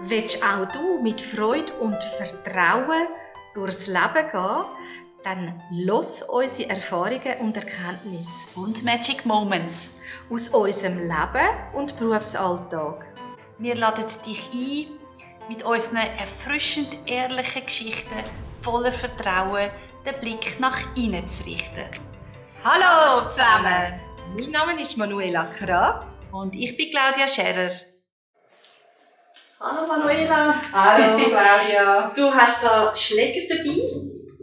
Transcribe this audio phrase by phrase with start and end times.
[0.00, 3.08] Willst auch du mit Freude und Vertrauen
[3.54, 4.64] durchs Leben gehen,
[5.24, 9.88] dann los unsere Erfahrungen und Erkenntnisse Und Magic Moments.
[10.30, 13.06] aus unserem Leben und Berufsalltag.
[13.58, 18.22] Wir laden dich ein, mit unseren erfrischend ehrlichen Geschichten
[18.60, 19.70] voller Vertrauen
[20.04, 21.88] den Blick nach innen zu richten.
[22.62, 23.98] Hallo zusammen!
[24.36, 26.06] Mein Name ist Manuela Kra.
[26.32, 27.70] Und ich bin Claudia Scherer.
[29.58, 30.54] Hallo Manuela.
[30.70, 32.12] Hallo Claudia.
[32.14, 33.90] Du hast da Schläger dabei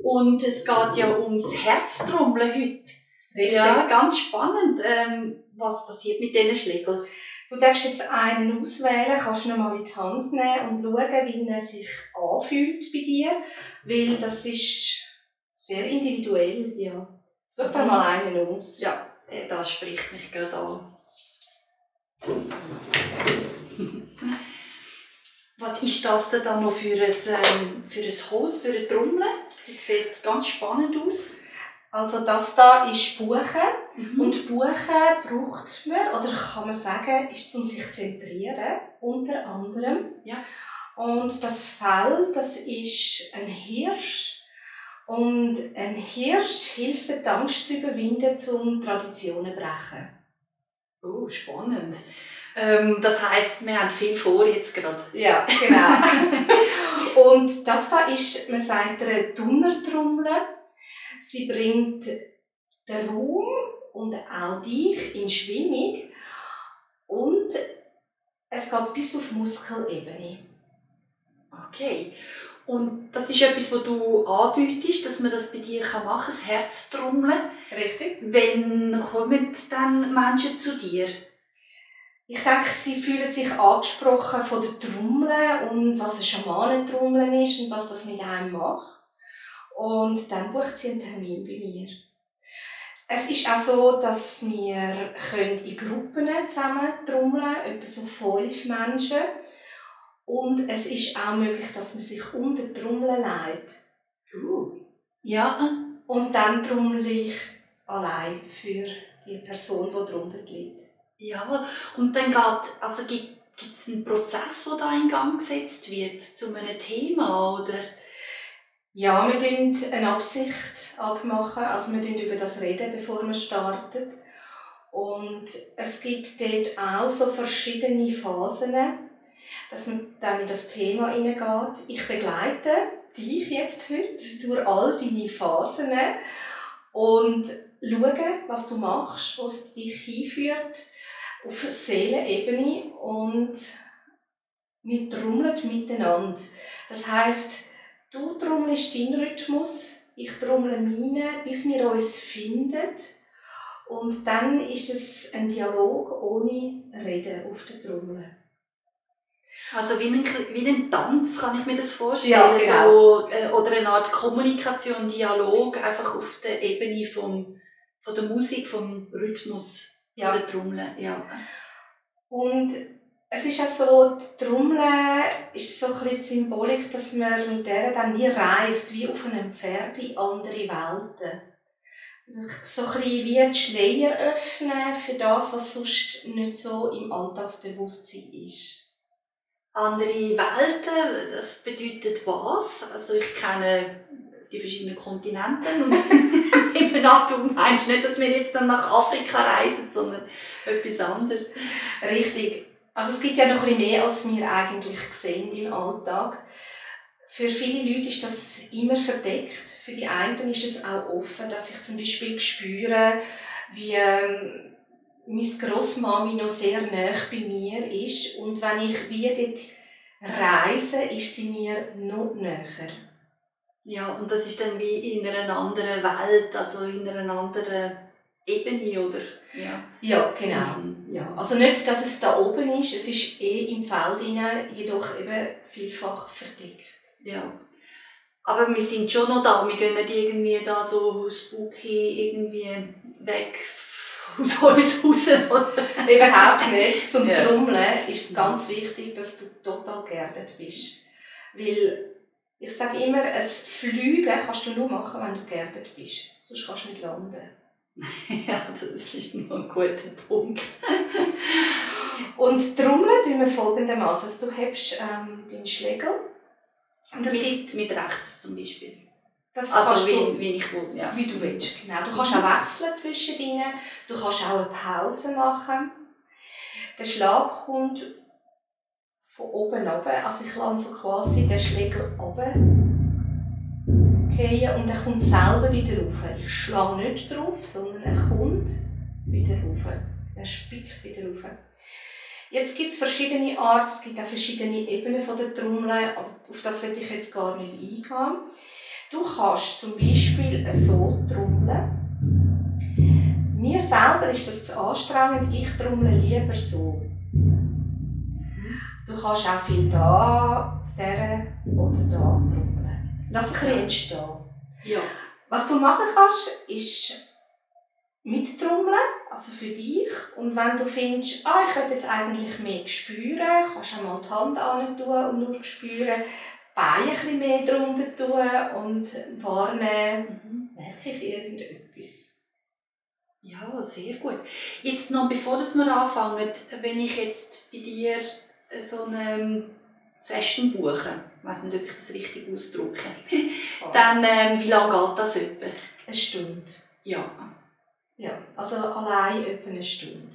[0.02, 2.91] und es geht ja ums Herztrommeln heute.
[3.35, 3.54] Richtig.
[3.54, 4.81] Ja, ganz spannend.
[4.84, 7.05] Ähm, was passiert mit diesen Schlägern?
[7.48, 11.48] Du darfst jetzt einen auswählen, kannst ihn mal in die Hand nehmen und schauen, wie
[11.48, 13.30] er sich anfühlt bei dir,
[13.85, 15.04] weil das ist
[15.52, 16.73] sehr individuell.
[16.76, 17.07] Ja.
[17.49, 18.80] Such dir mal einen aus.
[18.80, 20.98] Ja, äh, das spricht mich gerade an.
[25.57, 29.27] Was ist das denn da noch für ein, ähm, für ein Holz, für eine Trommel?
[29.68, 31.32] Die sieht ganz spannend aus.
[31.91, 33.40] Also das da ist Buchen
[33.95, 34.20] Mhm.
[34.20, 34.73] und Buchen
[35.23, 40.05] braucht man, oder kann man sagen, ist zum sich zu zentrieren, unter anderem.
[40.23, 40.43] Ja.
[40.95, 44.41] Und das Fell, das ist ein Hirsch.
[45.05, 50.10] Und ein Hirsch hilft die Angst zu überwinden, um Traditionen zu brechen.
[51.04, 51.95] Oh, spannend.
[52.55, 55.01] Ähm, das heisst, wir haben viel vor jetzt gerade.
[55.13, 57.32] Ja, genau.
[57.34, 60.27] und das da ist, man sagt, eine Donnertrommel.
[61.20, 62.05] Sie bringt
[62.87, 63.45] den Raum
[63.93, 66.12] und auch dich in Schwingung.
[67.07, 67.53] Und
[68.50, 70.40] es geht bis auf Muskelebene.
[71.69, 72.13] Okay.
[72.66, 76.45] Und das ist etwas, was du anbietest, dass man das bei dir machen kann, das
[76.45, 77.41] Herztrommeln.
[77.72, 78.19] Richtig?
[78.22, 81.07] Wann kommen dann Menschen zu dir?
[82.25, 87.72] Ich denke, sie fühlen sich angesprochen von der Trommel und was ein Schamanentrommel ist und
[87.72, 89.02] was das mit einem macht.
[89.75, 91.90] Und dann bucht sie einen Termin bei mir.
[93.07, 99.17] Es ist auch so, dass wir können in Gruppen zusammen trommeln, etwa so fünf Menschen.
[100.25, 103.75] Und es ist auch möglich, dass man sich um die Trommel leitet.
[104.34, 104.79] Uh.
[105.22, 105.78] Ja.
[106.07, 107.35] Und dann trommel ich
[107.85, 108.88] allein für
[109.25, 110.92] die Person, die drunter liegt.
[111.18, 111.68] Ja.
[111.97, 116.56] Und dann geht, also gibt es einen Prozess, der da in Gang gesetzt wird zu
[116.56, 117.79] einem Thema, oder?
[118.96, 124.13] Ja, wir tun eine Absicht abmachen, also wir tun über das reden, bevor wir starten.
[124.91, 128.75] Und es gibt dort auch so verschiedene Phasen,
[129.72, 131.85] dass man dann in das Thema hineingeht.
[131.88, 132.69] Ich begleite
[133.18, 135.91] dich jetzt heute durch all deine Phasen
[136.91, 137.47] und
[137.81, 140.91] schaue, was du machst, wo es dich hinführt
[141.45, 143.57] auf Seelenebene und
[144.83, 146.41] wir trommeln miteinander.
[146.89, 147.73] Das heißt,
[148.13, 152.95] Du trommelst deinen Rhythmus, ich trommle meinen, bis wir uns finden.
[153.87, 158.23] Und dann ist es ein Dialog ohne Reden auf der Trommel.
[159.75, 160.23] Also wie ein,
[160.53, 162.33] wie ein Tanz kann ich mir das vorstellen.
[162.33, 163.21] Ja, genau.
[163.21, 167.59] so, äh, oder eine Art Kommunikation, Dialog, einfach auf der Ebene vom,
[168.01, 170.38] von der Musik, vom Rhythmus Ja.
[170.38, 170.96] der Trommel.
[170.97, 171.25] Ja.
[172.29, 172.72] Und
[173.29, 174.79] es ist auch so, die Trommel
[175.53, 179.97] ist so ein Symbolik, dass man mit der dann wie reist, wie auf einem Pferd
[179.97, 181.41] in andere Welten.
[182.63, 188.84] So ein wie die Schleier öffnen für das, was sonst nicht so im Alltagsbewusstsein ist.
[189.73, 192.91] Andere Welten, das bedeutet was?
[192.94, 194.06] Also ich kenne
[194.52, 195.69] die verschiedenen Kontinente
[196.73, 200.23] und eben an, du meinst nicht, dass wir jetzt dann nach Afrika reisen, sondern
[200.66, 201.51] etwas anderes.
[202.01, 202.66] Richtig.
[202.94, 206.44] Also es gibt ja noch ein mehr, als wir eigentlich sehen im Alltag.
[207.28, 209.69] Für viele Leute ist das immer verdeckt.
[209.84, 213.13] Für die einen ist es auch offen, dass ich zum Beispiel spüre,
[213.73, 214.75] wie ähm,
[215.25, 218.38] meine Grossmami noch sehr nah bei mir ist.
[218.38, 219.59] Und wenn ich wie dort
[220.40, 222.91] reise, ist sie mir noch näher.
[223.85, 227.97] Ja, und das ist dann wie in einer anderen Welt, also in einer anderen
[228.46, 229.20] Ebene, oder?
[229.53, 229.84] Ja.
[230.02, 230.78] Ja, genau.
[230.82, 231.14] Mhm.
[231.14, 235.20] Ja, also nicht, dass es da oben ist, es ist eh im Feld hinein, jedoch
[235.20, 236.85] eben vielfach verdeckt.
[237.24, 237.52] Ja.
[238.46, 242.68] Aber wir sind schon noch da, wir gehen nicht irgendwie da so spooky irgendwie
[243.20, 243.56] weg
[244.38, 245.28] aus uns raus.
[245.28, 246.14] Oder?
[246.14, 247.09] Überhaupt nicht.
[247.09, 247.46] Zum Ja.
[247.46, 247.78] Trommeln
[248.08, 251.03] ist es ganz wichtig, dass du total geerdet bist.
[251.53, 252.12] Weil
[252.63, 256.30] ich sage immer, ein Fliegen kannst du nur machen, wenn du geerdet bist.
[256.45, 257.50] Sonst kannst du nicht landen.
[258.48, 260.62] Ja, das ist noch ein guter Punkt.
[262.38, 264.30] Und trommeln tun wir folgendermaßen.
[264.30, 266.10] Also, du hast ähm, deinen Schlägel.
[267.15, 268.98] Und das mit, gibt mit rechts zum Beispiel.
[269.54, 271.15] Das also wie, du, wie ich will, ja.
[271.15, 272.00] Wie du willst, genau.
[272.10, 273.74] Du kannst auch wechseln zwischen ihnen.
[274.07, 275.92] Du kannst auch eine Pause machen.
[276.98, 278.04] Der Schlag kommt
[279.36, 280.26] von oben runter.
[280.26, 282.54] Also ich lasse so quasi den Schlägel runter
[284.36, 286.16] fallen und er kommt selber wieder rauf.
[286.38, 288.70] Ich schlage nicht drauf, sondern er kommt
[289.26, 289.94] wieder rauf.
[290.36, 291.52] Er spickt wieder rauf.
[292.52, 296.62] Jetzt gibt es verschiedene Arten, es gibt auch verschiedene Ebenen von der Trommel, aber auf
[296.64, 298.38] das will ich jetzt gar nicht eingehen.
[299.12, 301.90] Du kannst zum Beispiel so trommeln.
[303.58, 307.02] Mir selber ist das zu anstrengend, ich trommle lieber so.
[309.08, 313.28] Du kannst auch viel da, auf dieser oder da trommeln.
[313.32, 314.30] Lass bisschen entstehen.
[314.84, 315.00] Ja.
[315.50, 317.28] Was du machen kannst, ist
[318.24, 318.96] mittrommeln,
[319.30, 320.10] also für dich.
[320.38, 324.30] Und wenn du findest, ah, ich will jetzt eigentlich mehr spüren, kannst du mal die
[324.30, 326.24] Hand an tun und nur spüren,
[326.76, 330.70] Beine ein bisschen mehr drunter tun und wahrnehmen, mhm.
[330.76, 332.40] merke ich irgendetwas.
[333.42, 334.40] Ja, sehr gut.
[334.82, 336.50] Jetzt noch, bevor wir anfangen,
[336.82, 338.16] wenn ich jetzt bei dir
[338.90, 339.64] so eine
[340.20, 343.10] Session buche, ich weiß nicht, ob ich das richtig ausdrücke,
[343.94, 345.66] dann ähm, wie lange geht das etwa?
[346.06, 346.62] Eine Stunde.
[347.04, 347.30] Ja.
[348.18, 350.30] Ja, also allein etwa eine Stunde.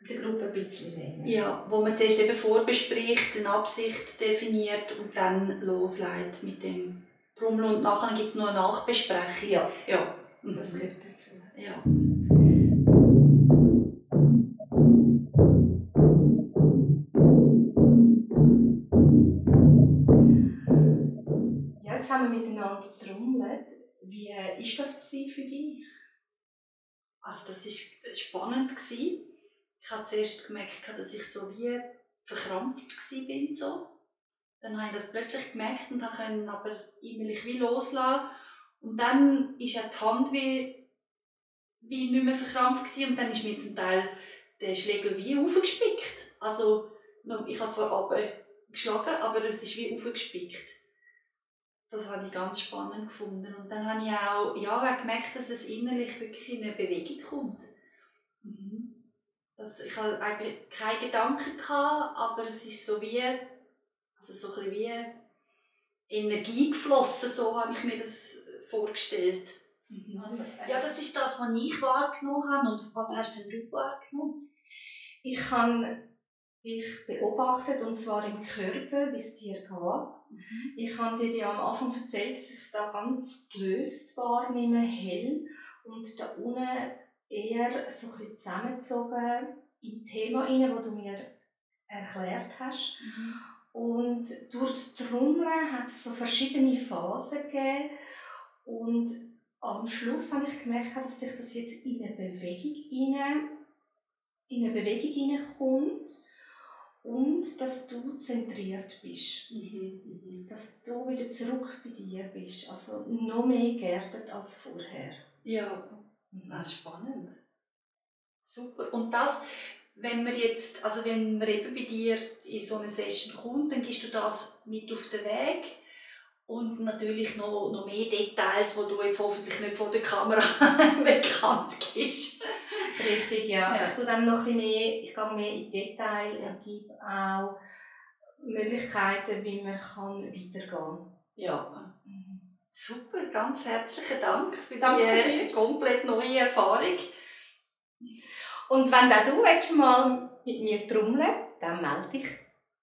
[0.00, 1.26] In der Gruppe ein bisschen länger.
[1.26, 7.02] Ja, wo man zuerst eben vorbespricht, eine Absicht definiert und dann loslegt mit dem
[7.36, 9.48] Brummel und nachher gibt es noch eine Nachbesprechung.
[9.48, 9.70] Ja.
[9.86, 10.14] ja.
[10.42, 11.36] Das gehört dazu.
[11.56, 11.82] Ja.
[22.08, 23.68] Wir miteinander getrommelt.
[24.02, 25.84] Wie war das für dich?
[27.20, 28.72] Also das war spannend.
[28.90, 31.80] Ich habe zuerst gemerkt, dass ich so wie
[32.24, 33.54] verkrampft war.
[33.54, 33.86] So.
[34.60, 38.30] Dann habe ich das plötzlich gemerkt und konnte aber innerlich wie loslassen.
[38.80, 40.88] Und dann ist auch die Hand wie,
[41.80, 43.10] wie nicht mehr verkrampft gewesen.
[43.10, 44.08] und dann ist mir zum Teil
[44.60, 46.32] der Schlägel wie aufgespickt.
[46.40, 46.90] Also
[47.46, 48.10] ich habe zwar
[48.70, 50.83] geschlagen, aber es ist wie aufgespickt
[51.96, 53.54] das habe ich ganz spannend gefunden.
[53.54, 57.58] Und dann habe ich auch ja, gemerkt, dass es innerlich wirklich in eine Bewegung kommt.
[58.42, 59.12] Mhm.
[59.56, 64.70] Das, ich hatte eigentlich keine Gedanken, gehabt, aber es ist so wie, also so ein
[64.70, 64.92] wie
[66.08, 68.32] Energie geflossen, so habe ich mir das
[68.68, 69.48] vorgestellt.
[69.88, 70.20] Mhm.
[70.20, 72.72] Also, äh, ja, das ist das, was ich wahrgenommen habe.
[72.72, 74.50] Und was hast denn du wahrgenommen?
[75.22, 76.08] Ich habe
[76.64, 79.70] dich beobachtet, und zwar im Körper, wie es dir geht.
[79.70, 80.72] Mhm.
[80.76, 85.46] Ich habe dir ja am Anfang erzählt, dass ich es da ganz gelöst wahrnehme, hell,
[85.84, 86.66] und da unten
[87.28, 89.48] eher so ein bisschen zusammengezogen
[89.82, 91.18] im Thema rein, das du mir
[91.86, 92.98] erklärt hast.
[93.02, 93.34] Mhm.
[93.72, 97.90] Und durchs Trommeln hat es so verschiedene Phasen gegeben
[98.64, 99.10] und
[99.60, 103.48] am Schluss habe ich gemerkt, dass sich das jetzt in eine Bewegung rein,
[104.48, 106.23] in eine Bewegung hineinkommt
[107.04, 109.50] und dass du zentriert bist.
[109.50, 110.46] Mhm, mhm.
[110.48, 112.70] Dass du wieder zurück bei dir bist.
[112.70, 115.14] Also noch mehr geerdet als vorher.
[115.44, 115.86] Ja,
[116.30, 116.48] mhm.
[116.48, 117.28] das ist spannend.
[118.46, 118.92] Super.
[118.94, 119.42] Und das,
[119.96, 123.82] wenn wir jetzt, also wenn man eben bei dir in so eine Session kommt, dann
[123.82, 125.76] gehst du das mit auf den Weg
[126.46, 130.40] und natürlich noch, noch mehr Details, die du jetzt hoffentlich nicht vor der Kamera
[131.04, 132.44] bekannt bist.
[132.98, 133.76] Richtig, ja.
[133.76, 133.86] ja.
[133.86, 137.56] Tue dann noch ein mehr, ich gehe mehr in Detail und gebe auch
[138.42, 141.12] Möglichkeiten, wie man kann weitergehen kann.
[141.36, 141.94] Ja.
[142.04, 142.40] Mhm.
[142.72, 146.98] Super, ganz herzlichen Dank für Danke die komplett neue Erfahrung.
[148.68, 149.42] Und wenn auch du
[149.76, 152.43] mal mit mir trommeln dann melde dich